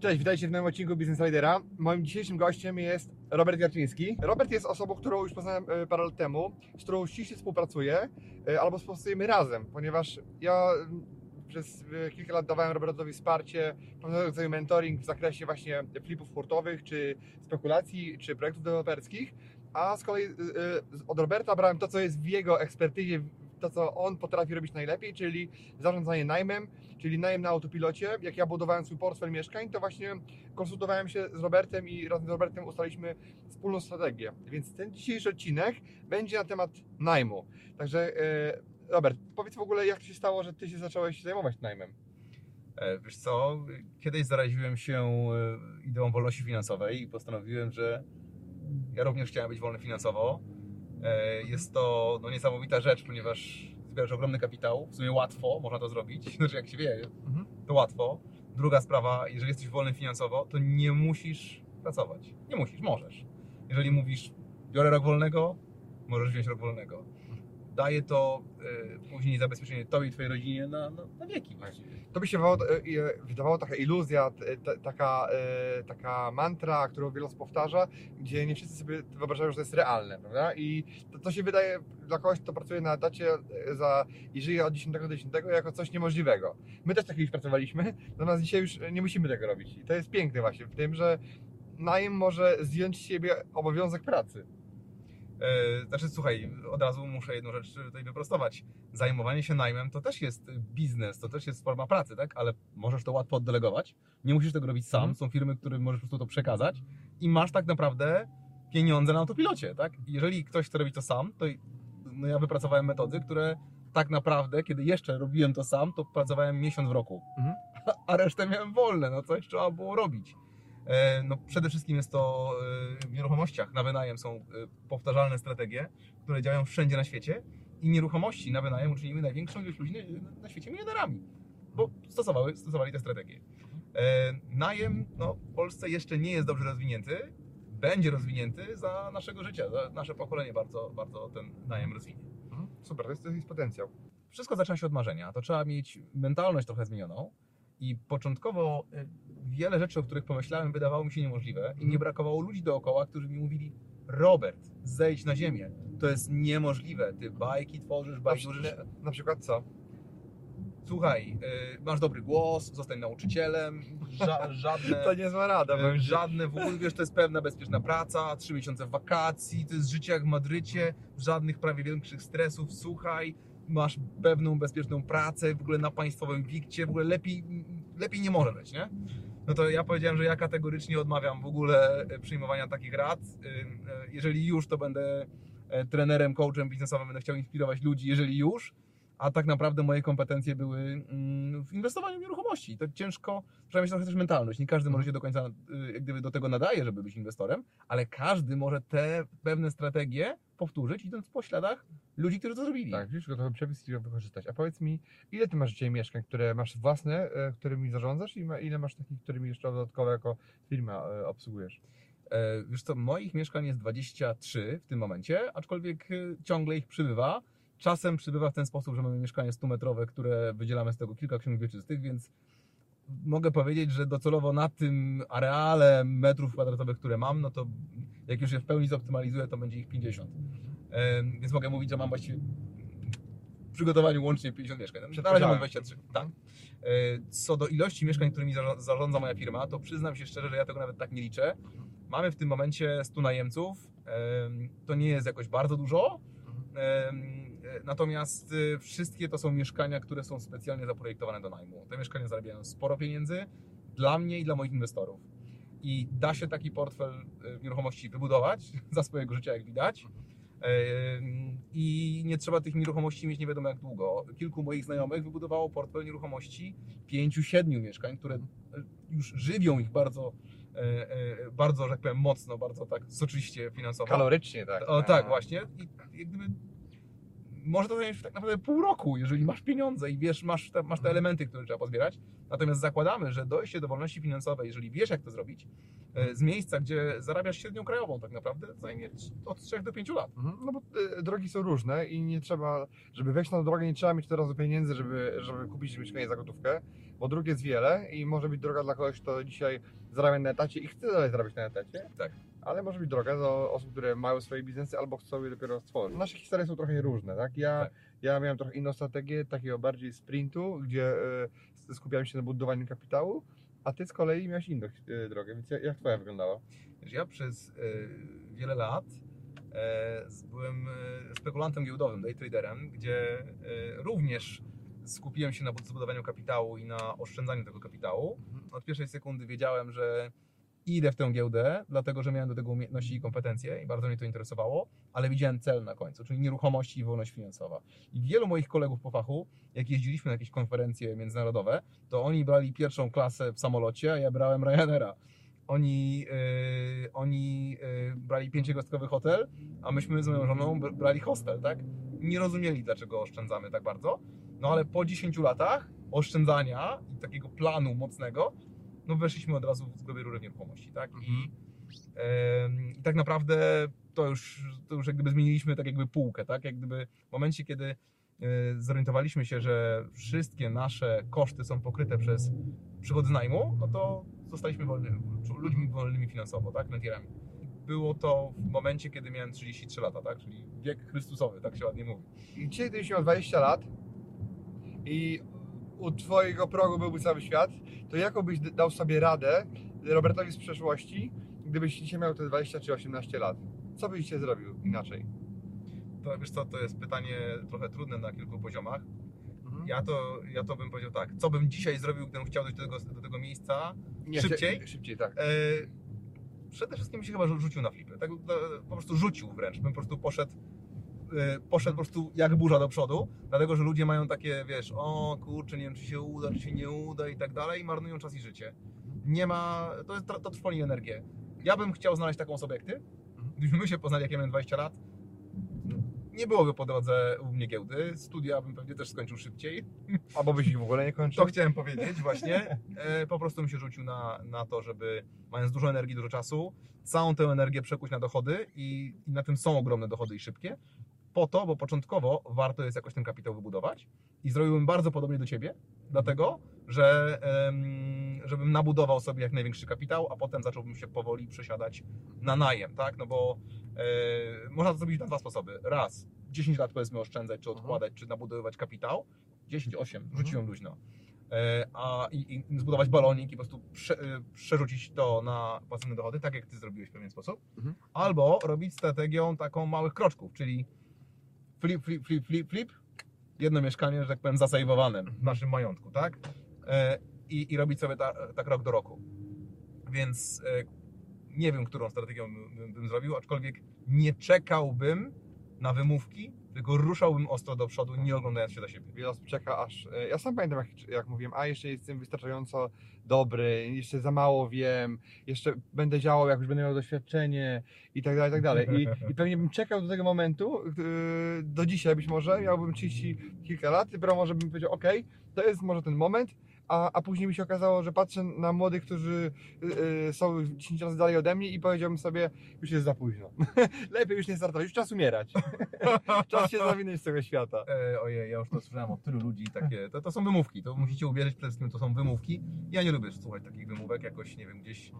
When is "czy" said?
16.84-17.18, 18.18-18.36, 392.80-392.92, 415.94-416.04, 416.52-416.58, 457.60-457.70, 458.14-458.26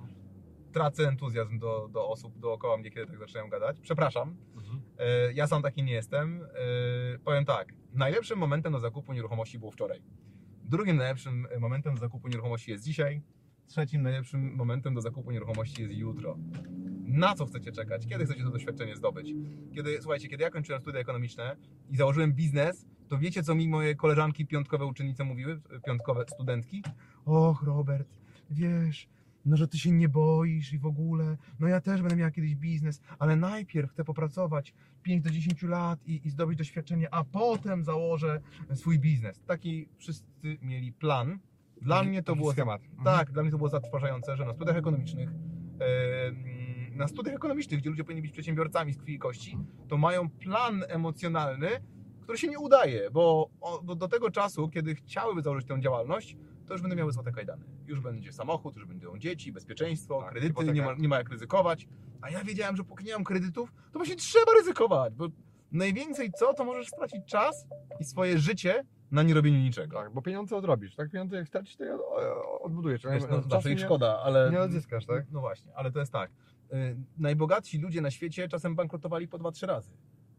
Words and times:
tracę 0.73 1.09
entuzjazm 1.09 1.59
do, 1.59 1.89
do 1.89 2.09
osób 2.09 2.39
dookoła 2.39 2.77
mnie, 2.77 2.91
kiedy 2.91 3.07
tak 3.07 3.19
zaczynają 3.19 3.49
gadać. 3.49 3.81
Przepraszam, 3.81 4.37
e, 4.99 5.33
ja 5.33 5.47
sam 5.47 5.62
taki 5.62 5.83
nie 5.83 5.93
jestem. 5.93 6.43
E, 6.43 7.19
powiem 7.19 7.45
tak, 7.45 7.73
najlepszym 7.93 8.39
momentem 8.39 8.73
do 8.73 8.81
zakupu 8.81 9.12
nieruchomości 9.12 9.59
było 9.59 9.71
wczoraj. 9.71 10.03
Drugim 10.71 10.97
najlepszym 10.97 11.47
momentem 11.61 11.95
do 11.95 12.00
zakupu 12.00 12.29
nieruchomości 12.29 12.71
jest 12.71 12.85
dzisiaj. 12.85 13.23
Trzecim 13.67 14.03
najlepszym 14.03 14.55
momentem 14.57 14.95
do 14.95 15.00
zakupu 15.00 15.31
nieruchomości 15.31 15.83
jest 15.83 15.95
jutro. 15.95 16.39
Na 17.07 17.35
co 17.35 17.47
chcecie 17.47 17.73
czekać? 17.73 18.07
Kiedy 18.07 18.25
chcecie 18.25 18.43
to 18.45 18.50
doświadczenie 18.50 18.97
zdobyć? 18.97 19.33
Kiedy, 19.75 19.99
słuchajcie, 20.00 20.29
kiedy 20.29 20.43
ja 20.43 20.50
kończyłem 20.50 20.81
studia 20.81 21.00
ekonomiczne 21.00 21.57
i 21.91 21.97
założyłem 21.97 22.33
biznes, 22.33 22.87
to 23.09 23.19
wiecie, 23.19 23.43
co 23.43 23.55
mi 23.55 23.69
moje 23.69 23.95
koleżanki 23.95 24.47
piątkowe 24.47 24.87
uczennice 24.87 25.25
mówiły, 25.25 25.61
piątkowe 25.87 26.25
studentki? 26.29 26.83
Och, 27.25 27.62
Robert, 27.62 28.09
wiesz, 28.50 29.09
no 29.50 29.57
że 29.57 29.69
ty 29.69 29.78
się 29.78 29.90
nie 29.90 30.09
boisz 30.09 30.73
i 30.73 30.78
w 30.78 30.87
ogóle, 30.87 31.37
no 31.61 31.69
ja 31.69 31.80
też 31.80 32.00
będę 32.00 32.16
miała 32.16 32.30
kiedyś 32.30 32.54
biznes, 32.54 33.00
ale 33.19 33.37
najpierw 33.37 33.90
chcę 33.90 34.04
popracować 34.04 34.75
5 35.02 35.25
do 35.25 35.30
10 35.30 35.62
lat 35.62 36.00
i, 36.07 36.21
i 36.25 36.30
zdobyć 36.30 36.59
doświadczenie, 36.59 37.14
a 37.14 37.25
potem 37.25 37.85
założę 37.85 38.40
swój 38.75 38.99
biznes. 38.99 39.40
Taki 39.47 39.88
wszyscy 39.99 40.59
mieli 40.62 40.92
plan. 40.92 41.38
Dla 41.83 42.02
mnie 42.02 42.23
to 42.23 42.37
było 42.37 42.52
schemat. 42.52 42.83
Mhm. 42.83 43.04
tak, 43.04 43.33
dla 43.33 43.42
mnie 43.42 43.50
to 43.50 43.57
było 43.57 43.71
zatrważające, 43.71 44.37
że 44.37 44.45
na 44.45 44.54
studiach 44.54 44.76
ekonomicznych, 44.76 45.28
mm, 45.28 46.97
na 46.97 47.09
studiach 47.09 47.35
ekonomicznych, 47.35 47.80
gdzie 47.80 47.90
ludzie 47.90 48.04
powinni 48.04 48.23
być 48.23 48.33
przedsiębiorcami 48.33 48.92
z 48.92 48.99
krwi 48.99 49.14
i 49.14 49.19
kości, 49.19 49.59
to 49.88 49.97
mają 49.97 50.30
plan 50.30 50.85
emocjonalny, 50.88 51.69
który 52.23 52.38
się 52.38 52.49
nie 52.49 52.59
udaje, 52.59 53.11
bo, 53.11 53.50
bo 53.83 53.95
do 53.95 54.09
tego 54.09 54.30
czasu, 54.30 54.69
kiedy 54.69 54.95
chciałyby 54.95 55.42
założyć 55.42 55.69
tę 55.69 55.80
działalność, 55.80 56.37
to 56.71 56.75
już 56.75 56.83
będą 56.83 56.97
miały 56.97 57.12
złote 57.12 57.33
kajdany. 57.33 57.65
Już 57.87 58.00
będzie 58.00 58.33
samochód, 58.33 58.77
już 58.77 58.85
będą 58.87 59.19
dzieci, 59.19 59.53
bezpieczeństwo, 59.53 60.21
Tak, 60.21 60.31
kredyty, 60.31 60.49
hipoteka. 60.49 60.73
nie 60.73 60.83
ma, 60.83 60.95
nie 60.95 61.09
ma 61.09 61.17
jak 61.19 61.29
ryzykować. 61.31 61.89
A 62.21 62.31
ja 62.31 62.45
wiedziałem, 62.45 62.77
że 62.77 62.85
póki 62.85 63.05
nie 63.05 63.12
mam 63.12 63.25
kredytów, 63.25 63.73
to 63.93 63.99
właśnie 63.99 64.17
trzeba 64.17 64.53
ryzykować, 64.59 65.15
bo 65.15 65.29
najwięcej 65.73 66.33
co, 66.33 66.55
to 66.55 66.65
możesz 66.65 66.89
stracić 66.89 67.25
czas 67.27 67.67
i 68.00 68.05
swoje 68.05 68.39
życie 68.39 68.85
na 69.11 69.23
nierobieniu 69.23 69.59
niczego. 69.59 69.97
Tak, 69.97 70.12
bo 70.12 70.23
pieniądze 70.23 70.57
odrobisz, 70.57 70.95
tak? 70.97 71.11
Pieniądze 71.11 71.37
jak 71.37 71.49
stracisz, 71.49 71.77
to 71.77 71.85
je 71.85 71.99
odbudujesz. 72.61 73.03
Wiesz, 73.12 73.23
no, 73.31 73.43
zawsze 73.43 73.73
ich 73.73 73.79
nie- 73.79 73.85
szkoda, 73.85 74.19
ale... 74.25 74.50
nie 74.50 74.61
odzyskasz, 74.61 75.07
tak? 75.07 75.25
No 75.31 75.41
właśnie, 75.41 75.73
ale 75.75 75.93
to 75.93 75.99
jest 76.00 76.12
tak. 76.12 76.31
y, 76.73 76.97
Najbogatsi 77.19 77.79
ludzie 77.79 78.00
na 78.00 78.11
świecie 78.11 78.49
czasem 78.49 78.75
bankrutowali 78.75 79.29
po 79.29 79.39
2-3 79.39 79.67
razy. 79.67 79.91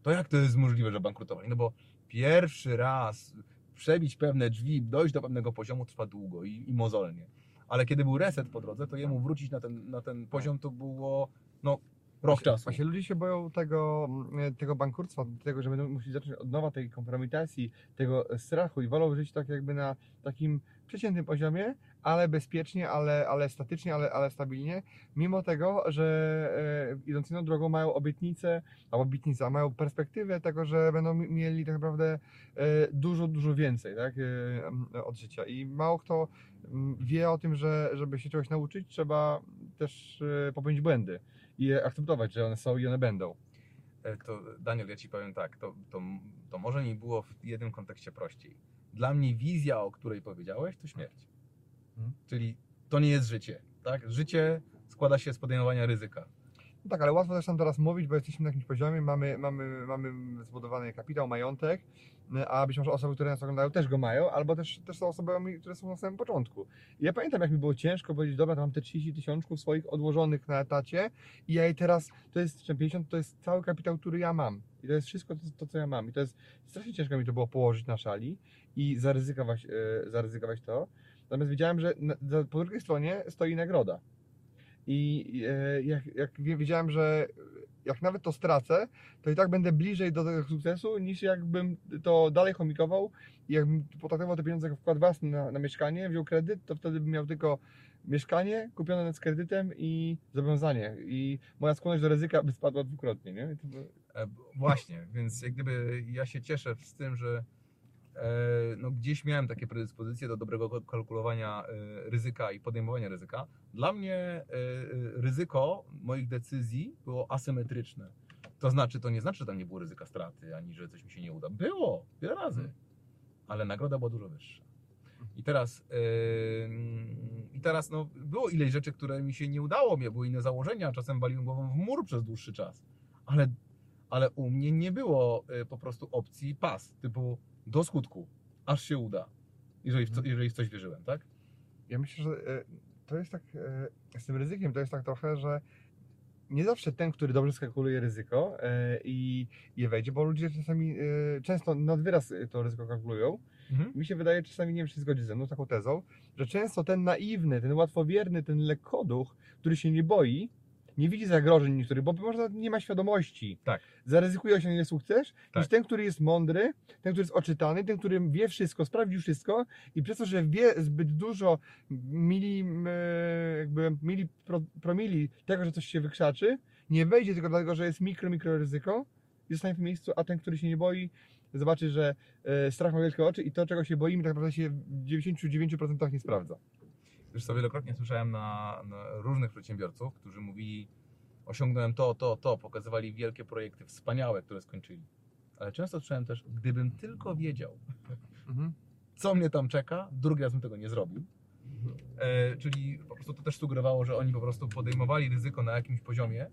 To 0.02 0.10
jak 0.10 0.28
to 0.28 0.36
jest 0.36 0.56
możliwe, 0.56 0.92
że 0.92 1.00
bankrutowali? 1.00 1.48
No 1.48 1.56
bo 1.56 1.72
pierwszy 2.08 2.76
raz 2.76 3.34
przebić 3.82 4.16
pewne 4.16 4.50
drzwi, 4.50 4.82
dojść 4.82 5.14
do 5.14 5.20
pewnego 5.20 5.52
poziomu 5.52 5.86
trwa 5.86 6.06
długo 6.06 6.44
i, 6.44 6.64
i 6.66 6.74
mozolnie. 6.74 7.26
Ale 7.68 7.86
kiedy 7.86 8.04
był 8.04 8.18
reset 8.18 8.48
po 8.48 8.60
drodze, 8.60 8.86
to 8.86 8.96
jemu 8.96 9.20
wrócić 9.20 9.50
na 9.50 9.60
ten, 9.60 9.90
na 9.90 10.00
ten 10.00 10.26
poziom 10.26 10.58
to 10.58 10.70
było 10.70 11.28
no, 11.62 11.78
rok 12.22 12.42
czasu. 12.42 12.64
Właśnie 12.64 12.84
ludzie 12.84 13.02
się 13.02 13.14
boją 13.14 13.50
tego, 13.50 14.08
mm, 14.32 14.54
tego 14.54 14.76
bankructwa, 14.76 15.24
tego, 15.44 15.62
że 15.62 15.70
będą 15.70 15.88
musieli 15.88 16.12
zacząć 16.12 16.32
od 16.32 16.50
nowa 16.50 16.70
tej 16.70 16.90
kompromitacji, 16.90 17.70
tego 17.96 18.26
strachu 18.38 18.82
i 18.82 18.88
wolą 18.88 19.14
żyć 19.14 19.32
tak 19.32 19.48
jakby 19.48 19.74
na 19.74 19.96
takim 20.22 20.60
przeciętnym 20.86 21.24
poziomie, 21.24 21.74
ale 22.02 22.28
bezpiecznie, 22.28 22.90
ale, 22.90 23.28
ale 23.28 23.48
statycznie, 23.48 23.94
ale, 23.94 24.12
ale 24.12 24.30
stabilnie, 24.30 24.82
mimo 25.16 25.42
tego, 25.42 25.84
że 25.86 26.94
e, 27.06 27.10
idąc 27.10 27.30
inną 27.30 27.44
drogą 27.44 27.68
mają 27.68 27.94
obietnicę, 27.94 28.62
albo 28.90 29.02
obietnicę, 29.02 29.50
mają 29.50 29.74
perspektywę 29.74 30.40
tego, 30.40 30.64
że 30.64 30.92
będą 30.92 31.14
mi- 31.14 31.30
mieli 31.30 31.64
tak 31.64 31.74
naprawdę 31.74 32.18
e, 32.56 32.88
dużo, 32.92 33.28
dużo 33.28 33.54
więcej 33.54 33.96
tak, 33.96 34.14
e, 34.18 34.66
m, 34.66 34.86
od 35.04 35.16
życia. 35.18 35.44
I 35.44 35.66
mało 35.66 35.98
kto 35.98 36.28
m, 36.64 36.96
wie 37.00 37.30
o 37.30 37.38
tym, 37.38 37.54
że 37.56 37.90
żeby 37.92 38.18
się 38.18 38.30
czegoś 38.30 38.50
nauczyć, 38.50 38.88
trzeba 38.88 39.40
też 39.78 40.22
e, 40.48 40.52
popełnić 40.52 40.80
błędy 40.80 41.20
i 41.58 41.64
je 41.64 41.84
akceptować, 41.84 42.32
że 42.32 42.46
one 42.46 42.56
są 42.56 42.76
i 42.76 42.86
one 42.86 42.98
będą. 42.98 43.34
E, 44.02 44.16
To 44.16 44.40
Daniel, 44.60 44.88
ja 44.88 44.96
ci 44.96 45.08
powiem 45.08 45.34
tak, 45.34 45.56
to, 45.56 45.74
to, 45.90 46.00
to 46.50 46.58
może 46.58 46.82
mi 46.82 46.94
było 46.94 47.22
w 47.22 47.44
jednym 47.44 47.70
kontekście 47.70 48.12
prościej. 48.12 48.56
Dla 48.94 49.14
mnie 49.14 49.34
wizja, 49.34 49.80
o 49.80 49.90
której 49.90 50.22
powiedziałeś, 50.22 50.76
to 50.76 50.86
śmierć. 50.86 51.31
Mhm. 51.96 52.12
Czyli 52.26 52.56
to 52.88 53.00
nie 53.00 53.08
jest 53.08 53.28
życie. 53.28 53.62
Tak? 53.84 54.10
Życie 54.10 54.60
składa 54.88 55.18
się 55.18 55.32
z 55.32 55.38
podejmowania 55.38 55.86
ryzyka. 55.86 56.24
No 56.84 56.88
tak, 56.88 57.02
ale 57.02 57.12
łatwo 57.12 57.34
też 57.34 57.46
nam 57.46 57.58
teraz 57.58 57.78
mówić, 57.78 58.06
bo 58.06 58.14
jesteśmy 58.14 58.44
na 58.44 58.48
jakimś 58.48 58.64
poziomie, 58.64 59.00
mamy, 59.00 59.38
mamy, 59.38 59.86
mamy 59.86 60.12
zbudowany 60.44 60.92
kapitał, 60.92 61.28
majątek, 61.28 61.82
a 62.48 62.66
być 62.66 62.78
może 62.78 62.90
osoby, 62.90 63.14
które 63.14 63.30
nas 63.30 63.42
oglądają 63.42 63.70
też 63.70 63.88
go 63.88 63.98
mają, 63.98 64.30
albo 64.30 64.56
też, 64.56 64.78
też 64.78 64.98
są 64.98 65.08
osobami, 65.08 65.60
które 65.60 65.74
są 65.74 65.88
na 65.88 65.96
samym 65.96 66.16
początku. 66.16 66.66
I 67.00 67.04
ja 67.04 67.12
pamiętam, 67.12 67.40
jak 67.40 67.50
mi 67.50 67.58
było 67.58 67.74
ciężko 67.74 68.14
powiedzieć, 68.14 68.36
dobra, 68.36 68.54
to 68.54 68.60
mam 68.60 68.72
te 68.72 68.80
30 68.80 69.14
tysiączków 69.14 69.60
swoich 69.60 69.92
odłożonych 69.92 70.48
na 70.48 70.60
etacie 70.60 71.10
i 71.48 71.52
ja 71.52 71.64
jej 71.64 71.74
teraz, 71.74 72.10
to 72.32 72.40
jest 72.40 72.62
czy 72.62 72.74
50, 72.74 73.08
to 73.08 73.16
jest 73.16 73.40
cały 73.40 73.62
kapitał, 73.62 73.98
który 73.98 74.18
ja 74.18 74.32
mam. 74.32 74.62
I 74.82 74.86
to 74.86 74.92
jest 74.92 75.06
wszystko 75.06 75.34
to, 75.34 75.40
to, 75.56 75.66
co 75.66 75.78
ja 75.78 75.86
mam. 75.86 76.08
I 76.08 76.12
to 76.12 76.20
jest 76.20 76.36
strasznie 76.66 76.92
ciężko 76.92 77.18
mi 77.18 77.24
to 77.24 77.32
było 77.32 77.46
położyć 77.46 77.86
na 77.86 77.96
szali 77.96 78.38
i 78.76 78.96
zaryzykować, 78.98 79.66
e, 79.66 80.10
zaryzykować 80.10 80.60
to. 80.60 80.88
Natomiast 81.32 81.50
wiedziałem, 81.50 81.80
że 81.80 81.94
na, 82.00 82.14
po 82.50 82.58
drugiej 82.64 82.80
stronie 82.80 83.24
stoi 83.28 83.54
nagroda. 83.56 84.00
I 84.86 85.24
e, 85.48 85.82
jak, 85.82 86.06
jak 86.06 86.30
wie- 86.40 86.56
wiedziałem, 86.56 86.90
że 86.90 87.26
jak 87.84 88.02
nawet 88.02 88.22
to 88.22 88.32
stracę, 88.32 88.88
to 89.22 89.30
i 89.30 89.34
tak 89.34 89.48
będę 89.50 89.72
bliżej 89.72 90.12
do 90.12 90.24
tego 90.24 90.42
sukcesu, 90.44 90.98
niż 90.98 91.22
jakbym 91.22 91.76
to 92.02 92.30
dalej 92.30 92.52
chomikował 92.54 93.10
i 93.48 93.52
jakbym 93.52 93.84
potraktował 94.00 94.36
te 94.36 94.42
pieniądze 94.42 94.66
jako 94.66 94.76
wkład 94.80 94.98
własny 94.98 95.30
na, 95.30 95.50
na 95.52 95.58
mieszkanie, 95.58 96.08
wziął 96.08 96.24
kredyt, 96.24 96.64
to 96.64 96.74
wtedy 96.74 97.00
bym 97.00 97.10
miał 97.10 97.26
tylko 97.26 97.58
mieszkanie 98.04 98.70
kupione 98.74 99.12
z 99.12 99.20
kredytem 99.20 99.70
i 99.76 100.16
zobowiązanie. 100.34 100.96
I 101.04 101.38
moja 101.60 101.74
skłonność 101.74 102.02
do 102.02 102.08
ryzyka 102.08 102.42
by 102.42 102.52
spadła 102.52 102.84
dwukrotnie, 102.84 103.32
nie? 103.32 103.56
By- 103.64 103.88
E, 104.14 104.26
Właśnie, 104.56 105.06
więc 105.12 105.42
jak 105.42 105.52
gdyby 105.52 106.04
ja 106.10 106.26
się 106.26 106.40
cieszę 106.42 106.74
z 106.82 106.94
tym, 106.94 107.16
że 107.16 107.44
no, 108.76 108.90
gdzieś 108.90 109.24
miałem 109.24 109.48
takie 109.48 109.66
predyspozycje 109.66 110.28
do 110.28 110.36
dobrego 110.36 110.68
kal- 110.68 110.84
kalkulowania 110.86 111.64
e, 111.66 112.10
ryzyka 112.10 112.52
i 112.52 112.60
podejmowania 112.60 113.08
ryzyka. 113.08 113.46
Dla 113.74 113.92
mnie 113.92 114.14
e, 114.14 114.44
e, 114.44 114.44
ryzyko 115.14 115.84
moich 116.02 116.28
decyzji 116.28 116.96
było 117.04 117.30
asymetryczne. 117.30 118.12
To 118.58 118.70
znaczy, 118.70 119.00
to 119.00 119.10
nie 119.10 119.20
znaczy, 119.20 119.38
że 119.38 119.46
tam 119.46 119.58
nie 119.58 119.66
było 119.66 119.78
ryzyka 119.78 120.06
straty, 120.06 120.56
ani 120.56 120.74
że 120.74 120.88
coś 120.88 121.04
mi 121.04 121.10
się 121.10 121.20
nie 121.20 121.32
uda. 121.32 121.50
Było, 121.50 122.06
wiele 122.22 122.34
razy, 122.34 122.72
ale 123.48 123.64
nagroda 123.64 123.98
była 123.98 124.10
dużo 124.10 124.28
wyższa. 124.28 124.62
I 125.36 125.42
teraz, 125.42 125.84
e, 125.90 125.94
i 127.54 127.60
teraz 127.60 127.90
no, 127.90 128.08
było 128.16 128.48
ileś 128.48 128.72
rzeczy, 128.72 128.92
które 128.92 129.22
mi 129.22 129.34
się 129.34 129.48
nie 129.48 129.62
udało, 129.62 129.96
były 129.96 130.26
inne 130.26 130.42
założenia, 130.42 130.92
czasem 130.92 131.20
waliłem 131.20 131.44
głową 131.44 131.68
w 131.70 131.76
mur 131.76 132.04
przez 132.04 132.24
dłuższy 132.24 132.52
czas, 132.52 132.82
ale 133.26 133.48
ale 134.10 134.30
u 134.30 134.50
mnie 134.50 134.72
nie 134.72 134.92
było 134.92 135.44
po 135.68 135.78
prostu 135.78 136.08
opcji 136.12 136.54
pas, 136.54 136.92
typu 137.00 137.38
do 137.66 137.84
skutku, 137.84 138.26
aż 138.66 138.82
się 138.82 138.98
uda, 138.98 139.26
jeżeli 139.84 140.06
w, 140.06 140.10
co, 140.10 140.22
jeżeli 140.24 140.50
w 140.50 140.52
coś 140.52 140.68
wierzyłem, 140.68 141.04
tak? 141.04 141.20
Ja 141.88 141.98
myślę, 141.98 142.24
że 142.24 142.30
e, 142.30 142.64
to 143.06 143.18
jest 143.18 143.32
tak, 143.32 143.42
e, 144.14 144.20
z 144.20 144.26
tym 144.26 144.36
ryzykiem 144.36 144.72
to 144.72 144.80
jest 144.80 144.92
tak 144.92 145.04
trochę, 145.04 145.36
że 145.36 145.60
nie 146.50 146.64
zawsze 146.64 146.92
ten, 146.92 147.12
który 147.12 147.32
dobrze 147.32 147.52
skalkuluje 147.52 148.00
ryzyko 148.00 148.62
e, 148.62 148.98
i 149.04 149.46
je 149.76 149.88
wejdzie, 149.88 150.12
bo 150.12 150.24
ludzie 150.24 150.50
czasami 150.50 150.96
często 151.42 151.74
nad 151.74 152.02
wyraz 152.02 152.34
to 152.50 152.62
ryzyko 152.62 152.86
kalkulują. 152.86 153.38
Mi 153.94 154.06
się 154.06 154.16
wydaje, 154.16 154.42
czasami 154.42 154.74
nie 154.74 154.80
wiem, 154.80 154.88
czy 154.88 155.00
zgodzi 155.00 155.22
ze 155.22 155.34
mną 155.34 155.46
z 155.46 155.48
taką 155.48 155.66
tezą, 155.66 156.02
że 156.36 156.46
często 156.46 156.84
ten 156.84 157.04
naiwny, 157.04 157.60
ten 157.60 157.72
łatwowierny, 157.72 158.42
ten 158.42 158.58
lekkoduch, 158.58 159.36
który 159.60 159.76
się 159.76 159.90
nie 159.90 160.02
boi, 160.02 160.50
nie 160.98 161.08
widzi 161.08 161.26
zagrożeń 161.26 161.74
niektórych, 161.74 162.04
bo 162.04 162.12
może 162.12 162.48
nie 162.50 162.70
ma 162.70 162.80
świadomości. 162.80 163.58
Tak. 163.64 163.80
Zaryzykuje 164.04 164.60
się 164.60 164.74
ile 164.74 164.84
sukces, 164.84 165.32
Tak. 165.52 165.62
niż 165.62 165.68
ten, 165.68 165.84
który 165.84 166.04
jest 166.04 166.20
mądry, 166.20 166.72
ten, 167.02 167.12
który 167.12 167.22
jest 167.22 167.32
oczytany, 167.32 167.84
ten, 167.84 167.98
który 167.98 168.20
wie 168.30 168.48
wszystko, 168.48 168.84
sprawdził 168.84 169.20
wszystko 169.20 169.66
i 169.94 170.02
przez 170.02 170.18
to, 170.18 170.26
że 170.26 170.44
wie 170.44 170.82
zbyt 170.82 171.12
dużo 171.16 171.58
mili, 172.10 172.64
jakby 173.58 173.96
mili 174.02 174.28
pro, 174.44 174.62
promili 174.82 175.28
tego, 175.46 175.64
że 175.64 175.72
coś 175.72 175.86
się 175.86 176.00
wykrzaczy, 176.00 176.58
nie 176.90 177.06
wejdzie 177.06 177.32
tylko 177.32 177.48
dlatego, 177.48 177.74
że 177.74 177.86
jest 177.86 178.00
mikro, 178.00 178.30
mikro 178.30 178.58
ryzyko 178.58 179.06
i 179.50 179.54
zostanie 179.54 179.74
w 179.74 179.78
miejscu, 179.78 180.12
a 180.16 180.24
ten, 180.24 180.38
który 180.38 180.58
się 180.58 180.68
nie 180.68 180.76
boi, 180.76 181.10
zobaczy, 181.54 181.90
że 181.90 182.14
e, 182.44 182.70
strach 182.70 182.92
ma 182.92 183.00
wielkie 183.00 183.24
oczy 183.24 183.42
i 183.42 183.52
to, 183.52 183.66
czego 183.66 183.84
się 183.84 183.96
boimy, 183.96 184.22
tak 184.22 184.30
naprawdę 184.30 184.52
się 184.52 184.70
w 184.70 185.04
99% 185.04 186.12
nie 186.12 186.20
sprawdza. 186.20 186.56
Już 187.34 187.44
sobie 187.44 187.56
wielokrotnie 187.56 187.94
słyszałem 187.94 188.30
na, 188.30 188.82
na 188.88 189.04
różnych 189.14 189.50
przedsiębiorców, 189.50 190.14
którzy 190.14 190.40
mówili, 190.40 190.88
osiągnąłem 191.46 191.94
to, 191.94 192.14
to, 192.14 192.36
to, 192.36 192.58
pokazywali 192.58 193.14
wielkie 193.14 193.44
projekty, 193.44 193.84
wspaniałe, 193.86 194.42
które 194.42 194.62
skończyli. 194.62 195.02
Ale 195.56 195.72
często 195.72 196.00
słyszałem 196.00 196.24
też, 196.26 196.44
gdybym 196.48 196.90
tylko 196.90 197.36
wiedział, 197.36 197.78
co 199.16 199.34
mnie 199.34 199.50
tam 199.50 199.68
czeka, 199.68 200.08
drugi 200.12 200.42
raz 200.42 200.52
bym 200.52 200.60
tego 200.60 200.76
nie 200.76 200.88
zrobił. 200.88 201.22
E, 202.18 202.56
czyli 202.56 202.98
po 203.08 203.14
prostu 203.14 203.32
to 203.34 203.42
też 203.42 203.56
sugerowało, 203.56 204.04
że 204.04 204.16
oni 204.16 204.32
po 204.32 204.40
prostu 204.40 204.68
podejmowali 204.68 205.28
ryzyko 205.28 205.62
na 205.62 205.72
jakimś 205.72 206.00
poziomie, 206.00 206.46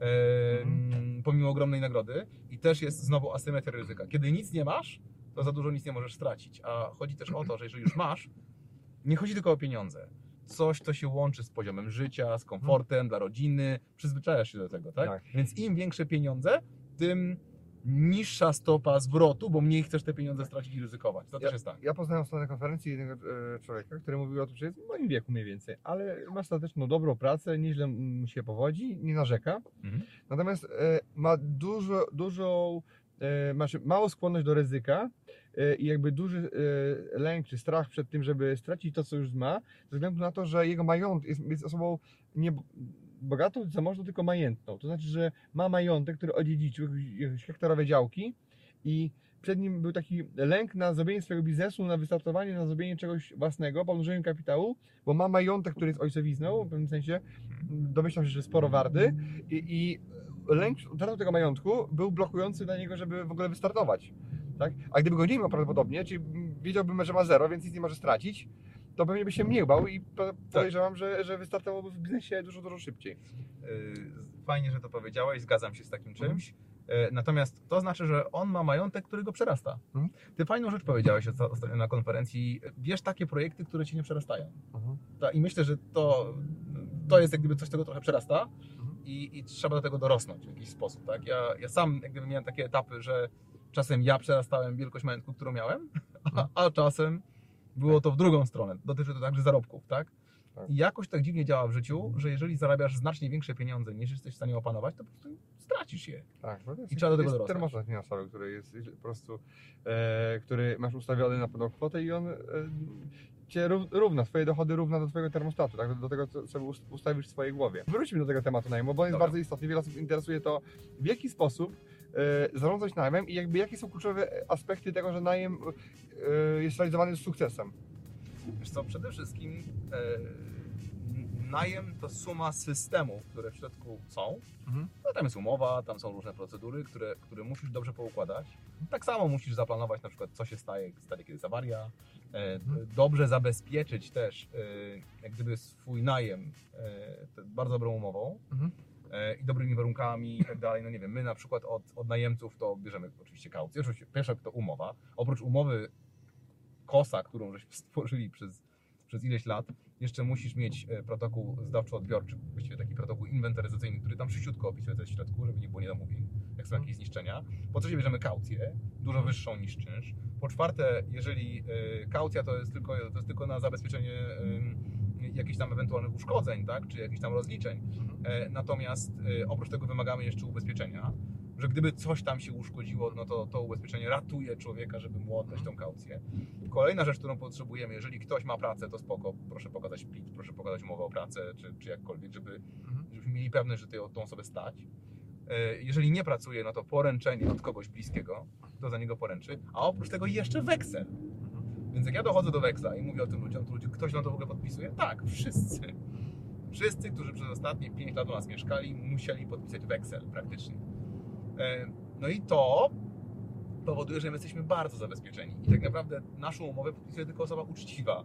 e, 0.00 0.62
Mhm. 0.62 1.22
pomimo 1.22 1.48
ogromnej 1.48 1.80
nagrody 1.80 2.26
i 2.50 2.58
też 2.58 2.82
jest 2.82 3.02
znowu 3.04 3.32
asymetria 3.32 3.72
ryzyka. 3.72 4.06
Kiedy 4.06 4.32
nic 4.32 4.52
nie 4.52 4.64
masz, 4.64 5.00
to 5.34 5.42
za 5.44 5.52
dużo 5.52 5.70
nic 5.70 5.84
nie 5.84 5.92
możesz 5.92 6.14
stracić, 6.14 6.60
a 6.64 6.90
chodzi 6.98 7.16
też 7.16 7.30
o 7.30 7.44
to, 7.44 7.58
że 7.58 7.64
jeżeli 7.64 7.82
już 7.82 7.96
masz, 7.96 8.28
nie 9.04 9.16
chodzi 9.16 9.34
tylko 9.34 9.52
o 9.52 9.56
pieniądze. 9.56 10.08
Coś, 10.46 10.80
co 10.80 10.92
się 10.92 11.08
łączy 11.08 11.42
z 11.42 11.50
poziomem 11.50 11.90
życia, 11.90 12.38
z 12.38 12.44
komfortem 12.44 13.08
dla 13.08 13.18
rodziny, 13.18 13.80
przyzwyczajasz 13.96 14.52
się 14.52 14.58
do 14.58 14.68
tego, 14.68 14.92
tak? 14.92 15.08
Tak. 15.08 15.22
Więc 15.34 15.58
im 15.58 15.74
większe 15.74 16.06
pieniądze, 16.06 16.62
tym 16.96 17.36
niższa 17.84 18.52
stopa 18.52 19.00
zwrotu, 19.00 19.50
bo 19.50 19.60
mniej 19.60 19.82
chcesz 19.82 20.02
te 20.02 20.14
pieniądze 20.14 20.44
stracić 20.44 20.74
i 20.74 20.80
ryzykować. 20.80 21.26
To 21.30 21.38
też 21.38 21.52
jest 21.52 21.64
tak. 21.64 21.82
Ja 21.82 21.94
poznałem 21.94 22.24
na 22.32 22.46
konferencji 22.46 22.90
jednego 22.90 23.14
e, 23.54 23.58
człowieka, 23.58 23.98
który 23.98 24.16
mówił 24.16 24.42
o 24.42 24.46
tym, 24.46 24.56
że 24.56 24.66
jest 24.66 24.78
w 24.78 24.88
moim 24.88 25.08
wieku 25.08 25.32
mniej 25.32 25.44
więcej, 25.44 25.76
ale 25.84 26.16
ma 26.30 26.40
ostateczną 26.40 26.88
dobrą 26.88 27.16
pracę, 27.16 27.58
nieźle 27.58 27.86
mu 27.86 28.26
się 28.26 28.42
powodzi, 28.42 28.96
nie 28.96 29.14
narzeka. 29.14 29.60
Mhm. 29.84 30.02
Natomiast 30.30 30.64
e, 30.64 31.00
ma 31.14 31.36
dużo, 31.36 32.06
dużą 32.12 32.82
masz 33.54 33.76
małą 33.84 34.08
skłonność 34.08 34.46
do 34.46 34.54
ryzyka 34.54 35.10
e, 35.56 35.74
i 35.74 35.86
jakby 35.86 36.12
duży 36.12 36.50
e, 37.14 37.18
lęk 37.18 37.46
czy 37.46 37.58
strach 37.58 37.88
przed 37.88 38.08
tym, 38.10 38.22
żeby 38.22 38.56
stracić 38.56 38.94
to, 38.94 39.04
co 39.04 39.16
już 39.16 39.32
ma, 39.32 39.60
ze 39.90 39.96
względu 39.96 40.20
na 40.20 40.32
to, 40.32 40.44
że 40.44 40.68
jego 40.68 40.84
majątek 40.84 41.28
jest, 41.28 41.50
jest 41.50 41.64
osobą 41.64 41.98
nie 42.36 42.52
bogatą, 43.22 43.70
zamożną, 43.70 44.04
tylko 44.04 44.22
majętną. 44.22 44.78
To 44.78 44.86
znaczy, 44.86 45.08
że 45.08 45.32
ma 45.54 45.68
majątek, 45.68 46.16
który 46.16 46.34
odziedziczył, 46.34 46.88
jakieś- 46.96 47.44
hektarowe 47.44 47.86
działki 47.86 48.34
i 48.84 49.10
przed 49.42 49.58
nim 49.58 49.82
był 49.82 49.92
taki 49.92 50.22
lęk 50.36 50.74
na 50.74 50.94
zrobienie 50.94 51.22
swojego 51.22 51.46
biznesu, 51.46 51.84
na 51.86 51.96
wystartowanie, 51.96 52.54
na 52.54 52.66
zrobienie 52.66 52.96
czegoś 52.96 53.32
własnego, 53.36 53.84
pomnożenie 53.84 54.22
kapitału, 54.22 54.76
bo 55.06 55.14
ma 55.14 55.28
majątek, 55.28 55.74
który 55.74 55.86
jest 55.86 56.00
ojcowizną, 56.00 56.64
w 56.64 56.70
pewnym 56.70 56.88
sensie, 56.88 57.20
domyślam 57.70 58.24
się, 58.24 58.30
że 58.30 58.42
sporo 58.42 58.68
warty 58.68 59.14
i, 59.50 59.64
i 59.68 60.00
lęk 60.54 60.78
utratą 60.92 61.16
tego 61.16 61.32
majątku 61.32 61.88
był 61.92 62.12
blokujący 62.12 62.64
dla 62.64 62.76
niego, 62.78 62.96
żeby 62.96 63.24
w 63.24 63.32
ogóle 63.32 63.48
wystartować. 63.48 64.12
Tak? 64.58 64.72
A 64.90 65.00
gdyby 65.00 65.16
go 65.16 65.26
nie 65.26 65.38
miał 65.38 65.48
prawdopodobnie, 65.48 66.04
czyli 66.04 66.24
wiedziałbym, 66.62 67.04
że 67.04 67.12
ma 67.12 67.24
zero, 67.24 67.48
więc 67.48 67.64
nic 67.64 67.74
nie 67.74 67.80
może 67.80 67.94
stracić, 67.94 68.48
to 68.96 69.06
pewnie 69.06 69.24
by 69.24 69.32
się 69.32 69.44
mniej 69.44 69.66
bał 69.66 69.86
i 69.86 70.00
po- 70.00 70.32
podejrzewam, 70.52 70.96
że, 70.96 71.24
że 71.24 71.38
wystartowałby 71.38 71.90
w 71.90 71.98
biznesie 71.98 72.42
dużo, 72.42 72.62
dużo 72.62 72.78
szybciej. 72.78 73.16
Yy, 73.62 73.68
Fajnie, 74.46 74.70
że 74.72 74.80
to 74.80 74.88
powiedziałeś, 74.88 75.42
zgadzam 75.42 75.74
się 75.74 75.84
z 75.84 75.90
takim 75.90 76.08
Mhm. 76.12 76.30
czymś. 76.30 76.54
Yy, 76.88 76.94
Natomiast 77.12 77.68
to 77.68 77.80
znaczy, 77.80 78.06
że 78.06 78.32
on 78.32 78.48
ma 78.48 78.62
majątek, 78.62 79.04
który 79.04 79.24
go 79.24 79.32
przerasta. 79.32 79.78
Mhm. 79.94 80.08
Ty 80.36 80.44
fajną 80.44 80.70
rzecz 80.70 80.84
powiedziałeś 80.84 81.26
osta- 81.28 81.50
ostatnio 81.50 81.76
na 81.76 81.88
konferencji. 81.88 82.60
Bierz 82.78 83.02
takie 83.02 83.26
projekty, 83.26 83.64
które 83.64 83.86
cię 83.86 83.96
nie 83.96 84.02
przerastają. 84.02 84.52
Ta- 85.20 85.30
I 85.30 85.40
myślę, 85.40 85.64
że 85.64 85.76
to, 85.92 86.34
to 87.08 87.20
jest 87.20 87.32
jak 87.32 87.40
gdyby 87.42 87.56
coś, 87.56 87.70
czego 87.70 87.84
trochę 87.84 88.00
przerasta 88.00 88.48
i, 89.04 89.38
i 89.38 89.44
trzeba 89.44 89.76
do 89.76 89.82
tego 89.82 89.98
dorosnąć 89.98 90.46
w 90.46 90.48
jakiś 90.48 90.68
sposób. 90.68 91.06
Tak? 91.06 91.26
Ja, 91.26 91.36
ja 91.58 91.68
sam 91.68 92.00
jak 92.02 92.12
gdyby 92.12 92.26
miałem 92.26 92.44
takie 92.44 92.64
etapy, 92.64 93.02
że 93.02 93.28
czasem 93.72 94.02
ja 94.02 94.18
przerastałem 94.18 94.76
wielkość 94.76 95.04
majątku, 95.04 95.34
którą 95.34 95.52
miałem, 95.52 95.88
a, 96.24 96.48
a 96.64 96.70
czasem 96.70 97.22
było 97.76 98.00
to 98.00 98.10
w 98.10 98.16
drugą 98.16 98.46
stronę. 98.46 98.76
Dotyczy 98.84 99.14
to 99.14 99.20
także 99.20 99.42
zarobków. 99.42 99.86
Tak? 99.86 100.06
Tak. 100.54 100.70
I 100.70 100.76
jakoś 100.76 101.08
tak 101.08 101.22
dziwnie 101.22 101.44
działa 101.44 101.68
w 101.68 101.72
życiu, 101.72 102.12
że 102.16 102.30
jeżeli 102.30 102.56
zarabiasz 102.56 102.96
znacznie 102.96 103.30
większe 103.30 103.54
pieniądze 103.54 103.94
niż 103.94 104.10
jesteś 104.10 104.34
w 104.34 104.36
stanie 104.36 104.56
opanować, 104.56 104.94
to 104.94 105.04
po 105.04 105.10
prostu 105.10 105.28
stracisz 105.58 106.08
je. 106.08 106.22
Tak, 106.42 106.62
bo 106.64 106.74
to 106.74 106.80
jest, 106.80 106.92
I 106.92 106.96
trzeba 106.96 107.10
do 107.10 107.16
tego 107.16 107.30
dorosnąć. 107.30 107.48
termostatr 107.48 107.86
finansowy, 107.86 108.28
który 108.28 108.52
jest 108.52 108.76
po 108.96 109.02
prostu, 109.02 109.38
e, 109.84 110.40
który 110.40 110.76
masz 110.78 110.94
ustawiony 110.94 111.38
na 111.38 111.48
pewną 111.48 111.70
kwotę 111.70 112.02
i 112.02 112.12
on 112.12 112.28
e, 112.28 112.34
cię 113.48 113.68
rów- 113.68 113.86
równa, 113.90 114.24
swoje 114.24 114.44
dochody 114.44 114.76
równa 114.76 115.00
do 115.00 115.06
twojego 115.06 115.30
termostatu, 115.30 115.76
tak? 115.76 115.88
do, 115.88 115.94
do 115.94 116.08
tego, 116.08 116.26
co 116.26 116.46
sobie 116.46 116.64
ustawisz 116.90 117.26
w 117.26 117.30
swojej 117.30 117.52
głowie. 117.52 117.84
Wróćmy 117.88 118.18
do 118.18 118.26
tego 118.26 118.42
tematu 118.42 118.68
najmu, 118.68 118.94
bo 118.94 119.02
on 119.02 119.06
jest 119.06 119.14
Dobra. 119.14 119.26
bardzo 119.26 119.38
istotny. 119.38 119.68
Wiele 119.68 119.80
osób 119.80 119.96
interesuje 119.96 120.40
to, 120.40 120.60
w 121.00 121.06
jaki 121.06 121.28
sposób 121.28 121.76
e, 122.54 122.58
zarządzać 122.58 122.94
najmem 122.94 123.28
i 123.28 123.34
jakby 123.34 123.58
jakie 123.58 123.76
są 123.76 123.90
kluczowe 123.90 124.44
aspekty 124.48 124.92
tego, 124.92 125.12
że 125.12 125.20
najem 125.20 125.58
e, 126.58 126.62
jest 126.62 126.78
realizowany 126.78 127.16
z 127.16 127.20
sukcesem. 127.20 127.72
Wiesz 128.60 128.70
co, 128.70 128.84
przede 128.84 129.10
wszystkim 129.10 129.62
e, 129.92 129.98
najem 131.50 131.94
to 132.00 132.08
suma 132.08 132.52
systemów, 132.52 133.22
które 133.24 133.50
w 133.50 133.56
środku 133.56 134.00
są. 134.08 134.40
Mhm. 134.66 134.88
No, 135.04 135.12
tam 135.12 135.24
jest 135.24 135.36
umowa, 135.36 135.82
tam 135.82 136.00
są 136.00 136.12
różne 136.12 136.34
procedury, 136.34 136.84
które, 136.84 137.14
które 137.20 137.44
musisz 137.44 137.70
dobrze 137.70 137.92
poukładać. 137.92 138.46
Tak 138.90 139.04
samo 139.04 139.28
musisz 139.28 139.54
zaplanować 139.54 140.02
na 140.02 140.08
przykład, 140.08 140.30
co 140.32 140.44
się 140.44 140.56
staje, 140.56 140.92
stanie, 141.00 141.22
kiedy 141.24 141.32
jest 141.32 141.44
awaria. 141.44 141.90
E, 142.34 142.54
Mhm. 142.54 142.86
Dobrze 142.96 143.28
zabezpieczyć 143.28 144.10
też 144.10 144.48
e, 144.54 144.58
jak 145.22 145.32
gdyby 145.32 145.56
swój 145.56 146.02
najem 146.02 146.52
e, 146.74 147.26
te- 147.36 147.44
bardzo 147.44 147.74
dobrą 147.74 147.90
umową 147.92 148.38
Mhm. 148.52 148.70
i 149.40 149.44
dobrymi 149.44 149.74
warunkami 149.74 150.40
i 150.40 150.44
tak 150.44 150.58
dalej. 150.58 150.82
No 150.82 150.90
nie 150.90 150.98
wiem, 150.98 151.12
my 151.12 151.22
na 151.22 151.34
przykład 151.34 151.64
od, 151.64 151.82
od 151.96 152.08
najemców 152.08 152.56
to 152.56 152.76
bierzemy 152.76 153.10
oczywiście 153.22 153.50
kaucję. 153.50 153.80
Oczywiście 153.80 154.06
pierwsza 154.14 154.34
to 154.34 154.50
umowa. 154.50 154.94
Oprócz 155.16 155.40
umowy 155.40 155.88
KOSA, 156.86 157.22
którą 157.22 157.52
żeśmy 157.52 157.72
stworzyli 157.82 158.30
przez, 158.30 158.62
przez 159.06 159.24
ileś 159.24 159.46
lat, 159.46 159.66
jeszcze 160.00 160.22
musisz 160.24 160.54
mieć 160.54 160.86
protokół 161.06 161.56
zdawczo-odbiorczy, 161.56 162.36
właściwie 162.52 162.76
taki 162.76 162.94
protokół 162.94 163.26
inwentaryzacyjny, 163.26 164.00
który 164.00 164.16
tam 164.16 164.30
szybciutko 164.30 164.68
opisuje 164.68 164.96
coś 164.96 165.08
w 165.10 165.14
środku, 165.14 165.46
żeby 165.46 165.58
nie 165.60 165.68
było 165.68 165.80
niedomówień, 165.80 166.28
jak 166.58 166.66
są 166.68 166.76
jakieś 166.80 166.96
zniszczenia. 166.96 167.44
Po 167.72 167.80
trzecie 167.80 167.96
bierzemy 167.96 168.18
kaucję, 168.18 168.72
dużo 169.00 169.22
wyższą 169.22 169.56
niż 169.56 169.76
czynsz. 169.76 170.14
Po 170.40 170.48
czwarte, 170.48 171.02
jeżeli 171.12 171.64
e, 172.02 172.06
kaucja 172.06 172.42
to 172.42 172.58
jest 172.58 172.72
tylko, 172.72 172.96
to 172.96 173.04
jest 173.18 173.26
tylko 173.26 173.46
na 173.46 173.60
zabezpieczenie 173.60 174.12
e, 174.12 175.28
jakichś 175.34 175.58
tam 175.58 175.72
ewentualnych 175.72 176.14
uszkodzeń, 176.14 176.66
tak, 176.66 176.86
czy 176.88 176.98
jakichś 176.98 177.20
tam 177.20 177.32
rozliczeń, 177.34 177.80
E, 178.24 178.48
Natomiast 178.48 179.12
e, 179.42 179.46
oprócz 179.48 179.70
tego 179.70 179.86
wymagamy 179.86 180.24
jeszcze 180.24 180.46
ubezpieczenia, 180.46 181.12
że 181.58 181.68
gdyby 181.68 181.92
coś 181.92 182.22
tam 182.22 182.40
się 182.40 182.52
uszkodziło, 182.52 183.12
no 183.16 183.24
to 183.24 183.46
to 183.46 183.60
ubezpieczenie 183.62 184.08
ratuje 184.08 184.56
człowieka, 184.56 185.00
żeby 185.00 185.18
mu 185.18 185.38
oddać 185.38 185.62
tą 185.62 185.76
kaucję. 185.76 186.20
Kolejna 186.70 187.04
rzecz, 187.04 187.18
którą 187.18 187.38
potrzebujemy, 187.38 187.94
jeżeli 187.94 188.18
ktoś 188.20 188.44
ma 188.44 188.58
pracę, 188.58 188.88
to 188.88 188.98
spoko, 188.98 189.34
proszę 189.50 189.70
pokazać 189.70 190.04
PIT, 190.04 190.30
proszę 190.34 190.52
pokazać 190.52 190.82
umowę 190.82 191.04
o 191.04 191.08
pracę, 191.10 191.40
czy, 191.56 191.74
czy 191.78 191.88
jakkolwiek, 191.88 192.32
żeby, 192.34 192.60
żebyśmy 193.12 193.32
mieli 193.32 193.50
pewność, 193.50 193.80
że 193.80 193.86
tej- 193.88 194.00
tą 194.14 194.22
osobę 194.22 194.44
stać. 194.44 194.86
E, 195.48 195.82
Jeżeli 195.82 196.10
nie 196.10 196.24
pracuje, 196.24 196.64
no 196.64 196.72
to 196.72 196.84
poręczenie 196.84 197.50
od 197.50 197.60
kogoś 197.62 197.88
bliskiego, 197.88 198.46
kto 198.78 198.90
za 198.90 198.98
niego 198.98 199.16
poręczy, 199.16 199.58
a 199.74 199.80
oprócz 199.80 200.08
tego 200.08 200.26
jeszcze 200.26 200.62
weksel. 200.62 201.06
Więc 201.92 202.06
jak 202.06 202.14
ja 202.14 202.22
dochodzę 202.22 202.50
do 202.50 202.60
weksla 202.60 202.96
i 202.96 203.02
mówię 203.02 203.22
o 203.22 203.26
tym 203.26 203.40
ludziom, 203.44 203.64
to 203.64 203.72
ludzie, 203.72 203.88
ktoś 203.88 204.12
na 204.12 204.22
to 204.22 204.30
w 204.30 204.32
ogóle 204.34 204.46
podpisuje? 204.46 204.90
Tak, 204.90 205.22
wszyscy. 205.26 205.80
Wszyscy, 206.72 207.10
którzy 207.10 207.32
przez 207.32 207.48
ostatnie 207.48 207.90
5 207.90 208.16
lat 208.16 208.28
u 208.28 208.32
nas 208.32 208.46
mieszkali, 208.46 208.94
musieli 208.94 209.46
podpisać 209.46 209.86
weksel 209.86 210.22
praktycznie. 210.32 210.74
E, 211.58 211.86
No 212.20 212.28
i 212.28 212.40
to 212.40 212.90
powoduje, 213.86 214.20
że 214.20 214.30
my 214.30 214.34
jesteśmy 214.34 214.62
bardzo 214.62 214.96
zabezpieczeni. 214.96 215.56
I 215.66 215.70
tak 215.70 215.82
naprawdę 215.82 216.20
naszą 216.38 216.64
umowę 216.64 216.92
podpisuje 216.92 217.26
tylko 217.26 217.42
osoba 217.42 217.62
uczciwa. 217.62 218.24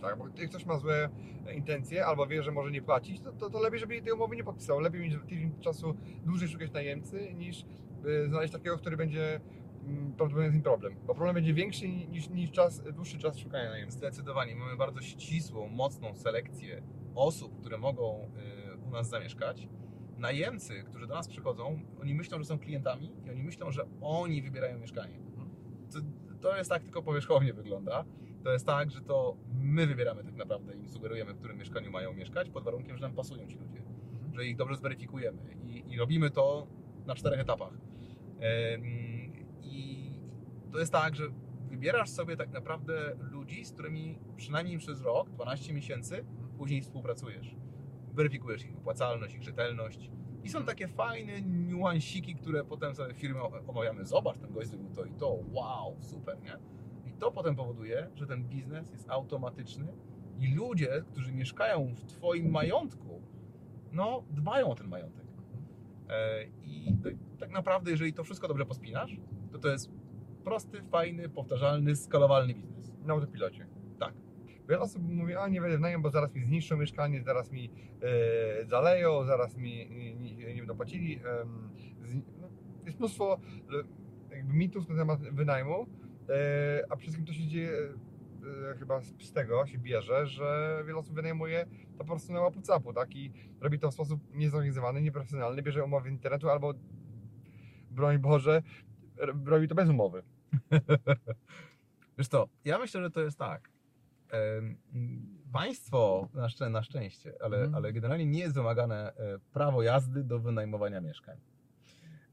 Tak, 0.00 0.18
bo 0.18 0.28
jak 0.28 0.50
ktoś 0.50 0.66
ma 0.66 0.78
złe 0.78 1.08
intencje 1.54 2.06
albo 2.06 2.26
wie, 2.26 2.42
że 2.42 2.52
może 2.52 2.70
nie 2.70 2.82
płacić, 2.82 3.20
to, 3.20 3.32
to, 3.32 3.50
to 3.50 3.60
lepiej, 3.60 3.80
żeby 3.80 4.02
tej 4.02 4.12
umowy 4.12 4.36
nie 4.36 4.44
podpisał. 4.44 4.80
Lepiej 4.80 5.00
mieć 5.00 5.14
tydzień 5.28 5.52
czasu 5.60 5.96
dłużej 6.24 6.48
szukać 6.48 6.72
najemcy, 6.72 7.34
niż 7.34 7.64
y, 8.06 8.28
znaleźć 8.28 8.52
takiego, 8.52 8.78
który 8.78 8.96
będzie 8.96 9.40
mm, 9.86 10.12
prawdopodobnie 10.12 10.50
z 10.50 10.54
nim 10.54 10.62
problem. 10.62 10.94
Bo 11.06 11.14
problem 11.14 11.34
będzie 11.34 11.54
większy 11.54 11.88
niż, 11.88 12.28
niż 12.28 12.50
czas, 12.50 12.82
dłuższy 12.92 13.18
czas 13.18 13.38
szukania 13.38 13.70
najemcy. 13.70 13.98
Zdecydowanie 13.98 14.56
mamy 14.56 14.76
bardzo 14.76 15.00
ścisłą, 15.00 15.68
mocną 15.68 16.14
selekcję 16.14 16.82
osób, 17.14 17.60
które 17.60 17.78
mogą 17.78 18.30
y, 18.74 18.88
u 18.88 18.90
nas 18.90 19.08
zamieszkać. 19.08 19.68
Najemcy, 20.18 20.82
którzy 20.82 21.06
do 21.06 21.14
nas 21.14 21.28
przychodzą, 21.28 21.80
oni 22.00 22.14
myślą, 22.14 22.38
że 22.38 22.44
są 22.44 22.58
klientami 22.58 23.12
i 23.26 23.30
oni 23.30 23.42
myślą, 23.42 23.70
że 23.70 23.86
oni 24.00 24.42
wybierają 24.42 24.78
mieszkanie. 24.78 25.20
To, 25.92 25.98
to 26.40 26.56
jest 26.56 26.70
tak 26.70 26.82
tylko 26.82 27.02
powierzchownie 27.02 27.52
wygląda. 27.52 28.04
To 28.44 28.52
jest 28.52 28.66
tak, 28.66 28.90
że 28.90 29.00
to 29.00 29.36
my 29.60 29.86
wybieramy 29.86 30.24
tak 30.24 30.34
naprawdę 30.34 30.74
i 30.74 30.88
sugerujemy, 30.88 31.34
w 31.34 31.38
którym 31.38 31.58
mieszkaniu 31.58 31.90
mają 31.90 32.12
mieszkać, 32.12 32.50
pod 32.50 32.64
warunkiem, 32.64 32.96
że 32.96 33.02
nam 33.02 33.14
pasują 33.14 33.46
ci 33.46 33.58
ludzie, 33.58 33.82
że 34.32 34.46
ich 34.46 34.56
dobrze 34.56 34.76
zweryfikujemy 34.76 35.38
i, 35.64 35.92
i 35.92 35.98
robimy 35.98 36.30
to 36.30 36.66
na 37.06 37.14
czterech 37.14 37.40
etapach. 37.40 37.72
I 39.62 40.10
to 40.72 40.78
jest 40.78 40.92
tak, 40.92 41.16
że 41.16 41.24
wybierasz 41.70 42.10
sobie 42.10 42.36
tak 42.36 42.52
naprawdę 42.52 43.16
ludzi, 43.20 43.64
z 43.64 43.72
którymi 43.72 44.18
przynajmniej 44.36 44.78
przez 44.78 45.02
rok, 45.02 45.30
12 45.30 45.72
miesięcy 45.72 46.24
później 46.58 46.82
współpracujesz. 46.82 47.56
Weryfikujesz 48.12 48.64
ich 48.64 48.76
opłacalność, 48.76 49.34
ich 49.34 49.42
rzetelność. 49.42 50.10
I 50.44 50.48
są 50.48 50.64
takie 50.64 50.88
fajne 50.88 51.42
niuansiki, 51.42 52.34
które 52.34 52.64
potem 52.64 52.94
sobie 52.94 53.14
w 53.14 53.16
firmie 53.16 53.40
omawiamy. 53.66 54.04
Zobacz, 54.04 54.38
ten 54.38 54.52
gość 54.52 54.68
zrobił 54.68 54.90
to 54.90 55.04
i 55.04 55.12
to. 55.14 55.38
Wow, 55.52 55.96
super, 56.00 56.40
nie? 56.42 56.56
To 57.20 57.30
potem 57.32 57.56
powoduje, 57.56 58.06
że 58.14 58.26
ten 58.26 58.44
biznes 58.44 58.92
jest 58.92 59.10
automatyczny 59.10 59.86
i 60.38 60.54
ludzie, 60.54 61.04
którzy 61.12 61.32
mieszkają 61.32 61.94
w 61.94 62.04
Twoim 62.04 62.50
majątku, 62.50 63.22
no, 63.92 64.22
dbają 64.30 64.66
o 64.70 64.74
ten 64.74 64.88
majątek. 64.88 65.24
E, 66.08 66.44
I 66.64 66.96
tak- 67.40 67.50
naprawdę, 67.50 67.90
jeżeli 67.90 68.12
to 68.12 68.24
wszystko 68.24 68.48
dobrze 68.48 68.66
pospinasz, 68.66 69.16
to 69.52 69.58
to 69.58 69.68
jest 69.68 69.90
prosty, 70.44 70.82
fajny, 70.82 71.28
powtarzalny, 71.28 71.96
skalowalny 71.96 72.54
biznes. 72.54 72.92
Na 73.04 73.12
autopilocie. 73.14 73.66
Tak. 73.98 74.14
Wiele 74.68 74.80
osób 74.82 75.02
mówi, 75.02 75.36
a 75.36 75.48
nie 75.48 75.60
będę 75.60 75.76
w 75.78 75.80
najem, 75.80 76.02
bo 76.02 76.10
zaraz 76.10 76.34
mi 76.34 76.44
zniszczą 76.44 76.76
mieszkanie, 76.76 77.22
zaraz 77.22 77.50
mi 77.52 77.70
e, 78.62 78.66
zaleją, 78.66 79.24
zaraz 79.24 79.56
mi 79.56 79.88
nie, 79.90 80.14
nie, 80.14 80.54
nie 80.54 80.60
będą 80.60 80.76
płacili. 80.76 81.20
zni- 82.04 82.22
no, 82.40 82.48
jest 82.86 82.98
mnóstwo 82.98 83.40
e, 84.30 84.36
jakby 84.36 84.52
mitów 84.54 84.88
na 84.88 84.96
temat 84.96 85.20
wynajmu, 85.20 85.86
a 86.90 86.96
przede 86.96 87.00
wszystkim 87.00 87.26
to 87.26 87.32
się 87.32 87.46
dzieje 87.46 87.70
e, 88.72 88.74
chyba 88.78 89.00
z, 89.00 89.32
tego 89.32 89.66
się 89.66 89.78
bierze, 89.78 90.26
że 90.26 90.78
wiele 90.86 90.98
osób 90.98 91.14
wynajmuje 91.14 91.66
to 91.92 91.98
po 91.98 92.04
prostu 92.04 92.32
na 92.32 92.40
łapu 92.40 92.60
tak? 92.94 93.16
I 93.16 93.32
robi 93.60 93.78
to 93.78 93.90
w 93.90 93.94
sposób 93.94 94.20
niezorganizowany, 94.34 95.02
nieprofesjonalny, 95.02 95.62
bierze 95.62 95.84
umowy 95.84 96.08
z 96.08 96.12
internetu 96.12 96.50
albo 96.50 96.74
broń 97.90 98.18
Boże, 98.18 98.62
robi 99.44 99.68
to 99.68 99.74
bez 99.74 99.88
umowy. 99.88 100.22
Wiesz 102.18 102.28
co, 102.28 102.48
ja 102.64 102.78
myślę, 102.78 103.02
że 103.02 103.10
to 103.10 103.20
jest 103.20 103.38
tak. 103.38 103.70
Państwo, 105.52 106.28
na, 106.34 106.46
szczę- 106.48 106.70
na 106.70 106.82
szczęście, 106.82 107.32
ale, 107.42 107.56
Mhm. 107.56 107.74
ale 107.74 107.92
generalnie 107.92 108.26
nie 108.26 108.38
jest 108.40 108.54
wymagane 108.54 109.12
e, 109.16 109.38
prawo 109.52 109.82
jazdy 109.82 110.24
do 110.24 110.38
wynajmowania 110.40 111.00
mieszkań. 111.00 111.38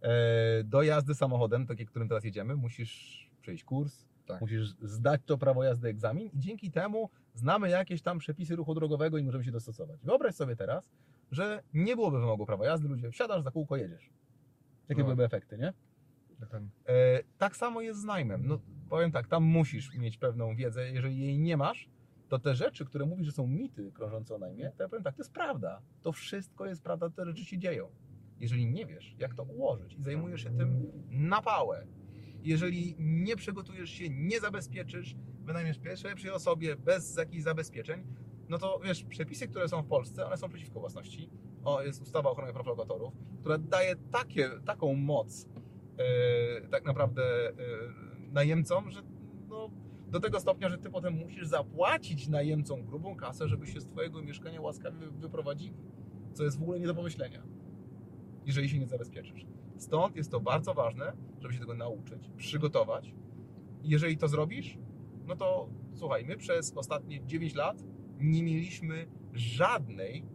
E, 0.01 0.63
do 0.63 0.83
jazdy 0.83 1.15
samochodem, 1.15 1.65
tak 1.67 1.79
jak 1.79 1.89
którym 1.89 2.07
teraz 2.07 2.23
jedziemy, 2.23 2.55
musisz 2.55 3.26
przejść 3.47 3.63
kurs, 3.63 4.05
Tak. 4.25 4.41
musisz 4.41 4.69
zdać 4.81 5.21
to 5.25 5.37
prawo 5.37 5.63
jazdy 5.63 5.87
egzamin 5.87 6.29
i 6.33 6.39
dzięki 6.39 6.71
temu 6.71 7.09
znamy 7.33 7.69
jakieś 7.69 8.01
tam 8.01 8.19
przepisy 8.19 8.55
ruchu 8.55 8.73
drogowego 8.75 9.17
i 9.17 9.23
możemy 9.23 9.43
się 9.43 9.51
dostosować. 9.51 9.99
Wyobraź 10.03 10.35
sobie 10.35 10.55
teraz, 10.55 10.89
że 11.31 11.63
nie 11.73 11.95
byłoby 11.95 12.19
wymogu 12.19 12.45
prawa 12.45 12.65
jazdy, 12.65 12.87
ludzie 12.87 13.11
wsiadasz 13.11 13.43
za 13.43 13.51
kółko, 13.51 13.75
jedziesz. 13.77 14.09
Jakie 14.89 15.01
No. 15.01 15.05
byłyby 15.05 15.23
efekty, 15.23 15.57
nie? 15.57 15.73
E, 16.87 17.23
tak 17.37 17.55
samo 17.55 17.81
jest 17.81 17.99
z 18.01 18.03
najmem. 18.03 18.47
No, 18.47 18.59
powiem 18.89 19.11
tak, 19.11 19.27
tam 19.27 19.43
musisz 19.43 19.93
mieć 19.97 20.17
pewną 20.17 20.55
wiedzę. 20.55 20.91
Jeżeli 20.91 21.19
jej 21.19 21.39
nie 21.39 21.57
masz, 21.57 21.89
to 22.29 22.39
te 22.39 22.55
rzeczy, 22.55 22.85
które 22.85 23.05
mówisz, 23.05 23.25
że 23.25 23.31
są 23.31 23.47
mity 23.47 23.91
krążące 23.91 24.35
o 24.35 24.37
najmie, 24.37 24.71
to 24.77 24.83
ja 24.83 24.89
powiem 24.89 25.03
tak, 25.03 25.15
to 25.15 25.21
jest 25.21 25.33
prawda. 25.33 25.81
To 26.01 26.11
wszystko 26.11 26.65
jest 26.65 26.83
prawda, 26.83 27.09
te 27.09 27.25
rzeczy 27.25 27.45
się 27.45 27.57
dzieją. 27.57 27.89
Jeżeli 28.39 28.65
nie 28.65 28.85
wiesz, 28.85 29.15
jak 29.19 29.35
to 29.35 29.43
ułożyć 29.43 29.93
i 29.93 30.01
zajmujesz 30.03 30.43
się 30.43 30.57
tym 30.57 30.91
na 31.09 31.41
pałę, 31.41 31.85
jeżeli 32.43 32.95
nie 32.99 33.35
przygotujesz 33.35 33.89
się, 33.89 34.09
nie 34.09 34.39
zabezpieczysz, 34.39 35.15
wynajmiesz 35.45 35.79
pierwszej 35.79 36.31
osobie 36.31 36.75
bez 36.75 37.17
jakichś 37.17 37.43
zabezpieczeń, 37.43 38.03
no 38.49 38.57
to 38.57 38.79
wiesz, 38.83 39.03
przepisy, 39.03 39.47
które 39.47 39.69
są 39.69 39.81
w 39.83 39.87
Polsce, 39.87 40.25
one 40.25 40.37
są 40.37 40.49
przeciwko 40.49 40.79
własności. 40.79 41.29
O, 41.63 41.81
jest 41.83 42.01
ustawa 42.01 42.29
o 42.29 42.31
ochronie 42.31 42.53
praw 42.53 42.65
lokatorów, 42.67 43.13
która 43.39 43.57
daje 43.57 43.95
takie, 44.11 44.49
taką 44.65 44.93
moc 44.93 45.47
e, 45.97 46.67
tak 46.67 46.85
naprawdę 46.85 47.49
e, 47.49 47.53
najemcom, 48.31 48.91
że 48.91 49.01
no, 49.49 49.69
do 50.07 50.19
tego 50.19 50.39
stopnia, 50.39 50.69
że 50.69 50.77
ty 50.77 50.89
potem 50.89 51.13
musisz 51.13 51.47
zapłacić 51.47 52.27
najemcom 52.27 52.85
grubą 52.85 53.15
kasę, 53.15 53.47
żeby 53.47 53.67
się 53.67 53.81
z 53.81 53.85
twojego 53.87 54.21
mieszkania 54.21 54.61
łaskawie 54.61 54.97
wy- 54.97 55.11
wyprowadzili. 55.11 55.73
Co 56.33 56.43
jest 56.43 56.59
w 56.59 56.61
ogóle 56.61 56.79
nie 56.79 56.87
do 56.87 56.95
pomyślenia, 56.95 57.43
jeżeli 58.45 58.69
się 58.69 58.79
nie 58.79 58.87
zabezpieczysz. 58.87 59.45
Stąd 59.77 60.15
jest 60.15 60.31
to 60.31 60.39
bardzo 60.39 60.73
ważne, 60.73 61.13
żeby 61.39 61.53
się 61.53 61.59
tego 61.59 61.73
nauczyć, 61.73 62.31
przygotować. 62.37 63.13
I 63.83 63.89
jeżeli 63.89 64.17
to 64.17 64.27
zrobisz, 64.27 64.77
no 65.27 65.35
to 65.35 65.69
słuchaj, 65.93 66.25
my 66.25 66.37
przez 66.37 66.73
ostatnie 66.77 67.25
9 67.25 67.55
lat 67.55 67.83
nie 68.19 68.43
mieliśmy 68.43 69.07
żadnej 69.33 70.25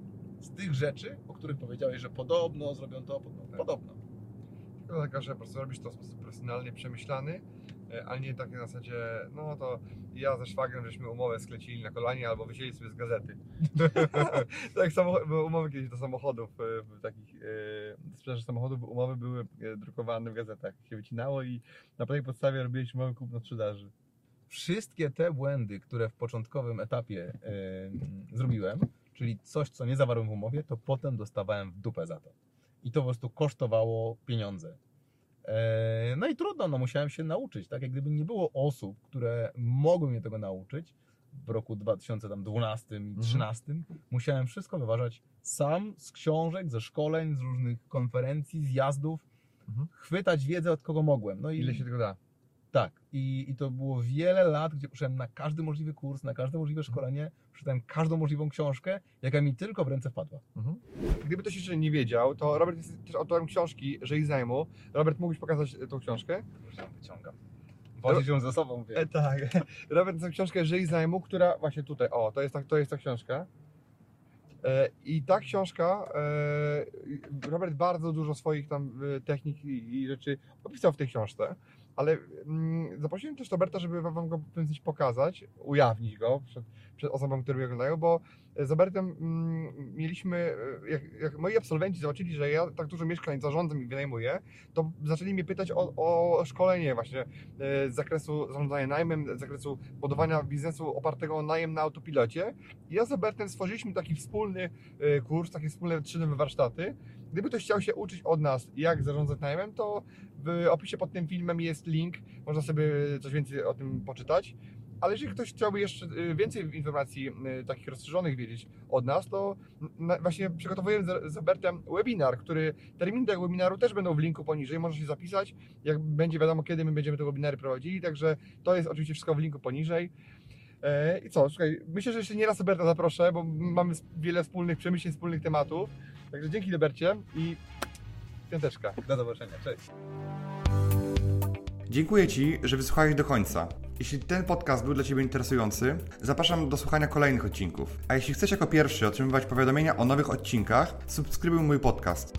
z 0.41 0.51
tych 0.51 0.75
rzeczy, 0.75 1.17
o 1.29 1.35
których 1.35 1.57
powiedziałeś, 1.57 2.01
że 2.01 2.11
podobno 2.11 2.75
zrobią 2.75 3.03
to, 3.03 3.21
podobno. 3.21 3.57
podobno. 3.57 3.93
Tylko 4.87 5.03
taka, 5.03 5.21
że 5.21 5.33
po 5.33 5.39
prostu 5.39 5.59
robisz 5.59 5.79
to 5.79 5.91
w 5.91 5.95
sposób 5.95 6.21
profesjonalnie 6.21 6.73
przemyślany, 6.73 7.41
e, 7.91 8.05
ale 8.05 8.21
nie 8.21 8.35
tak 8.35 8.51
na 8.51 8.67
zasadzie, 8.67 8.95
no 9.35 9.57
to 9.57 9.81
ja 10.15 10.37
ze 10.37 10.47
szwagrem 10.47 10.85
żeśmy 10.85 11.09
umowę 11.09 11.41
sklecili 11.41 11.83
na 11.83 11.91
kolanie 11.91 12.29
albo 12.29 12.47
wycięli 12.47 12.73
sobie 12.73 12.91
z 12.91 12.95
gazety. 12.95 13.37
tak 14.75 14.91
były 15.29 15.45
umowy 15.45 15.71
kiedyś 15.71 15.89
do 15.89 15.97
samochodów, 15.97 16.51
e, 16.61 17.01
takich 17.01 17.35
e, 17.35 17.47
sprzedaży 18.17 18.43
samochodów, 18.43 18.83
umowy 18.83 19.17
były 19.17 19.41
e, 19.41 19.77
drukowane 19.77 20.31
w 20.31 20.35
gazetach. 20.35 20.75
Się 20.91 20.97
wycinało 20.97 21.43
i 21.43 21.61
na 21.99 22.07
tej 22.07 22.23
podstawie 22.23 22.63
robiliśmy 22.63 23.01
umowy 23.01 23.15
kupno-sprzedaży. 23.15 23.91
wszystkie 24.49 25.11
te 25.11 25.33
błędy, 25.33 25.81
które 25.81 26.09
w 26.09 26.15
początkowym 26.15 26.81
etapie 26.81 27.33
e, 27.43 28.37
zrobiłem, 28.37 28.81
czyli 29.15 29.39
coś, 29.43 29.71
co 29.71 29.85
nie 29.85 29.97
zawarłem 29.97 30.27
w 30.29 30.31
umowie, 30.31 30.65
to 30.65 30.77
potem 30.77 31.17
dostawałem 31.17 31.73
w 31.73 31.79
dupę 31.79 32.07
za 32.07 32.21
to. 32.21 32.31
I 32.85 32.91
to 32.91 33.01
po 33.01 33.05
prostu 33.05 33.31
kosztowało 33.31 34.17
pieniądze. 34.27 34.77
E, 35.45 36.15
no 36.17 36.29
i 36.29 36.37
trudno, 36.37 36.69
no 36.69 36.79
musiałem 36.79 37.11
się 37.11 37.25
nauczyć, 37.25 37.69
tak? 37.69 37.83
Jak 37.83 37.91
gdyby 37.91 38.11
nie 38.11 38.25
było 38.25 38.51
osób, 38.53 39.01
które 39.01 39.53
mogły 39.57 40.11
mnie 40.11 40.21
tego 40.21 40.39
nauczyć 40.39 40.95
w 41.47 41.49
roku 41.49 41.77
2012 41.77 42.97
i 42.97 43.01
2013, 43.01 43.75
musiałem 44.11 44.47
wszystko 44.47 44.79
wyważać 44.79 45.23
sam 45.43 45.95
z 45.99 46.13
książek, 46.13 46.71
ze 46.71 46.81
szkoleń, 46.81 47.37
z 47.37 47.41
różnych 47.41 47.89
konferencji, 47.89 48.65
zjazdów, 48.65 49.21
Mhm. 49.69 49.89
chwytać 49.93 50.47
wiedzę 50.47 50.73
od 50.73 50.83
kogo 50.83 51.03
mogłem. 51.03 51.41
No 51.41 51.51
i 51.51 51.59
Ile 51.59 51.75
się 51.75 51.85
tego 51.85 51.99
da? 51.99 52.17
tak, 52.71 52.93
i, 53.13 53.45
i 53.49 53.55
to 53.57 53.71
było 53.71 54.03
wiele 54.03 54.45
lat, 54.45 54.75
gdzie 54.75 54.89
poszedłem 54.89 55.19
na 55.19 55.27
każdy 55.29 55.63
możliwy 55.63 55.95
kurs, 55.95 56.23
na 56.25 56.35
każde 56.35 56.59
możliwe 56.59 56.83
szkolenie, 56.83 57.31
przeczytałem 57.53 57.81
każdą 57.87 58.17
możliwą 58.17 58.49
książkę, 58.49 59.01
jaka 59.23 59.41
mi 59.41 59.55
tylko 59.57 59.85
w 59.85 59.89
ręce 59.89 60.11
wpadła. 60.11 60.39
Mhm. 60.57 60.77
Gdyby 61.25 61.43
ktoś 61.43 61.57
jeszcze 61.57 61.77
nie 61.77 61.91
wiedział, 61.91 62.35
to 62.35 62.59
Robert 62.59 62.77
jest 62.77 63.05
też 63.05 63.15
autorem 63.15 63.47
książki 63.47 63.99
Żyj 64.03 64.25
zajmu. 64.25 64.67
Robert, 64.95 65.19
mógłbyś 65.19 65.39
pokazać 65.39 65.77
tą 65.91 66.01
książkę? 66.01 66.43
Wyciągam. 67.01 67.35
Wozisz 68.03 68.29
ją 68.29 68.41
ze 68.41 68.53
sobą, 68.53 68.85
E, 68.95 69.07
tak. 69.07 69.41
Robert 69.91 70.21
tę 70.21 70.31
książkę 70.31 70.65
Żyj 70.65 70.87
zajmu, 70.87 71.21
która 71.21 71.59
właśnie 71.59 71.83
tutaj, 71.83 72.09
o, 72.11 72.33
to 72.33 72.43
jest 72.43 72.55
ta, 72.55 72.63
to 72.63 72.79
jest 72.79 72.91
ta 72.91 72.97
książka. 72.97 73.47
E, 74.65 74.89
I 75.05 75.23
ta 75.23 75.41
książka, 75.41 76.09
e, 77.45 77.51
Robert 77.51 77.75
bardzo 77.75 78.13
dużo 78.13 78.35
swoich 78.35 78.69
tam 78.69 79.01
e, 79.17 79.21
technik 79.21 79.65
i, 79.65 80.03
i 80.03 80.07
rzeczy 80.09 80.39
opisał 80.65 80.93
w 80.93 80.97
tej 80.97 81.09
książce, 81.09 81.55
ale 81.97 82.19
mm, 82.47 83.01
zaprosiłem 83.01 83.37
też 83.37 83.51
Roberta, 83.51 83.79
żeby 83.79 84.03
wam 84.03 84.29
go 84.29 84.39
w 84.39 84.81
pokazać, 84.85 85.45
ujawnić 85.59 86.19
go 86.19 86.43
przed, 86.47 86.65
przed 86.97 87.11
osobą, 87.11 87.43
które 87.43 87.57
mnie 87.57 87.65
oglądają, 87.65 87.97
bo 87.97 88.21
z 88.57 88.71
Robertem 88.71 89.17
mm, 89.21 89.95
mieliśmy, 89.97 90.37
e, 90.37 90.91
jak, 90.91 91.03
jak 91.21 91.39
moi 91.39 91.57
absolwenci 91.57 92.01
zobaczyli, 92.01 92.35
że 92.35 92.51
ja 92.51 92.71
tak 92.71 92.87
dużo 92.87 93.05
mieszkań 93.05 93.41
zarządzam 93.41 93.83
i 93.83 93.87
wynajmuję, 93.87 94.39
to 94.75 94.91
zaczęli 95.05 95.35
mnie 95.35 95.45
pytać 95.45 95.71
o, 95.71 95.93
o 95.97 96.45
szkolenie 96.45 96.95
właśnie 96.95 97.21
e, 97.21 97.27
z 97.91 97.95
zakresu 97.95 98.47
zarządzania 98.53 98.87
najmem, 98.87 99.37
z 99.37 99.41
zakresu 99.41 99.79
budowania 100.01 100.43
biznesu 100.43 100.97
opartego 100.97 101.37
o 101.37 101.43
najem 101.43 101.73
na 101.73 101.81
autopilocie. 101.81 102.55
I 102.91 102.95
ja 102.95 103.05
z 103.05 103.11
Robertem 103.11 103.49
stworzyliśmy 103.49 103.93
taki 103.93 104.15
wspólny 104.15 104.71
e, 105.01 105.21
kurs, 105.21 105.51
takie 105.51 105.69
wspólne 105.69 106.03
trzydniowe 106.03 106.37
warsztaty. 106.37 106.97
Gdyby 107.33 107.49
ktoś 107.49 107.65
chciał 107.65 107.81
się 107.81 107.95
uczyć 107.95 108.23
od 108.23 108.41
nas, 108.41 108.69
jak 108.77 109.03
zarządzać 109.03 109.41
najmem, 109.41 109.73
to 109.73 110.03
w 110.45 110.67
opisie 110.71 110.99
pod 110.99 111.13
tym 111.13 111.29
filmem 111.29 111.61
jest 111.61 111.87
link, 111.87 112.15
można 112.47 112.63
sobie 112.63 112.85
coś 113.21 113.33
więcej 113.33 113.65
o 113.65 113.75
tym 113.75 114.01
poczytać. 114.01 114.57
Ale 115.01 115.13
jeżeli 115.13 115.33
ktoś 115.33 115.53
chciałby 115.53 115.81
jeszcze 115.81 116.07
e, 116.07 116.35
więcej 116.35 116.77
informacji 116.77 117.29
e, 117.29 117.65
takich 117.65 117.89
rozszerzonych 117.89 118.37
wiedzieć 118.37 118.67
od 118.89 119.05
nas, 119.05 119.29
to 119.29 119.57
właśnie 120.21 120.51
przygotowujemy 120.51 121.05
z 121.05 121.37
Robertem 121.37 121.83
webinar, 121.97 122.39
który 122.39 122.75
terminy 122.99 123.27
tego 123.27 123.43
webinaru 123.43 123.79
też 123.79 123.95
będą 123.95 124.15
w 124.15 124.19
linku 124.19 124.45
poniżej, 124.45 124.79
można 124.79 125.01
się 125.01 125.07
zapisać, 125.07 125.55
jak 125.85 125.99
będzie 125.99 126.39
wiadomo 126.39 126.63
kiedy 126.63 126.85
my 126.85 126.93
będziemy 126.93 127.17
te 127.17 127.25
webinary 127.25 127.57
prowadzili, 127.57 128.01
także 128.01 128.37
to 128.63 128.77
jest 128.77 128.89
oczywiście 128.89 129.15
wszystko 129.15 129.35
w 129.35 129.39
linku 129.39 129.59
poniżej. 129.59 130.11
E, 130.83 131.19
I 131.19 131.31
co, 131.31 131.49
słuchaj, 131.49 131.81
myślę, 131.89 132.13
że 132.13 132.19
jeszcze 132.19 132.35
nie 132.35 132.47
raz 132.47 132.59
Roberta 132.59 132.85
zaproszę, 132.85 133.33
bo 133.33 133.45
mamy 133.45 133.95
wiele 134.17 134.45
wspólnych 134.45 134.79
przemyśleń, 134.79 135.13
wspólnych 135.13 135.43
tematów. 135.43 135.91
Także 136.33 136.51
dzięki 136.51 136.71
Robercie 136.73 137.17
i 137.35 137.57
piąteczka. 138.51 138.93
Do 139.09 139.17
zobaczenia, 139.17 139.53
cześć. 139.65 139.91
Dziękuję 141.91 142.29
Ci, 142.29 142.59
że 142.63 142.77
wysłuchałeś 142.77 143.15
do 143.15 143.25
końca. 143.25 143.69
Jeśli 143.99 144.19
ten 144.19 144.45
podcast 144.45 144.85
był 144.85 144.95
dla 144.95 145.05
Ciebie 145.05 145.23
interesujący, 145.23 145.99
zapraszam 146.21 146.69
do 146.69 146.77
słuchania 146.77 147.07
kolejnych 147.07 147.45
odcinków. 147.45 147.99
A 148.09 148.15
jeśli 148.15 148.35
chcesz 148.35 148.51
jako 148.51 148.67
pierwszy 148.67 149.07
otrzymywać 149.07 149.47
powiadomienia 149.47 149.97
o 149.97 150.05
nowych 150.05 150.31
odcinkach, 150.31 150.95
subskrybuj 151.07 151.61
mój 151.61 151.79
podcast. 151.79 152.39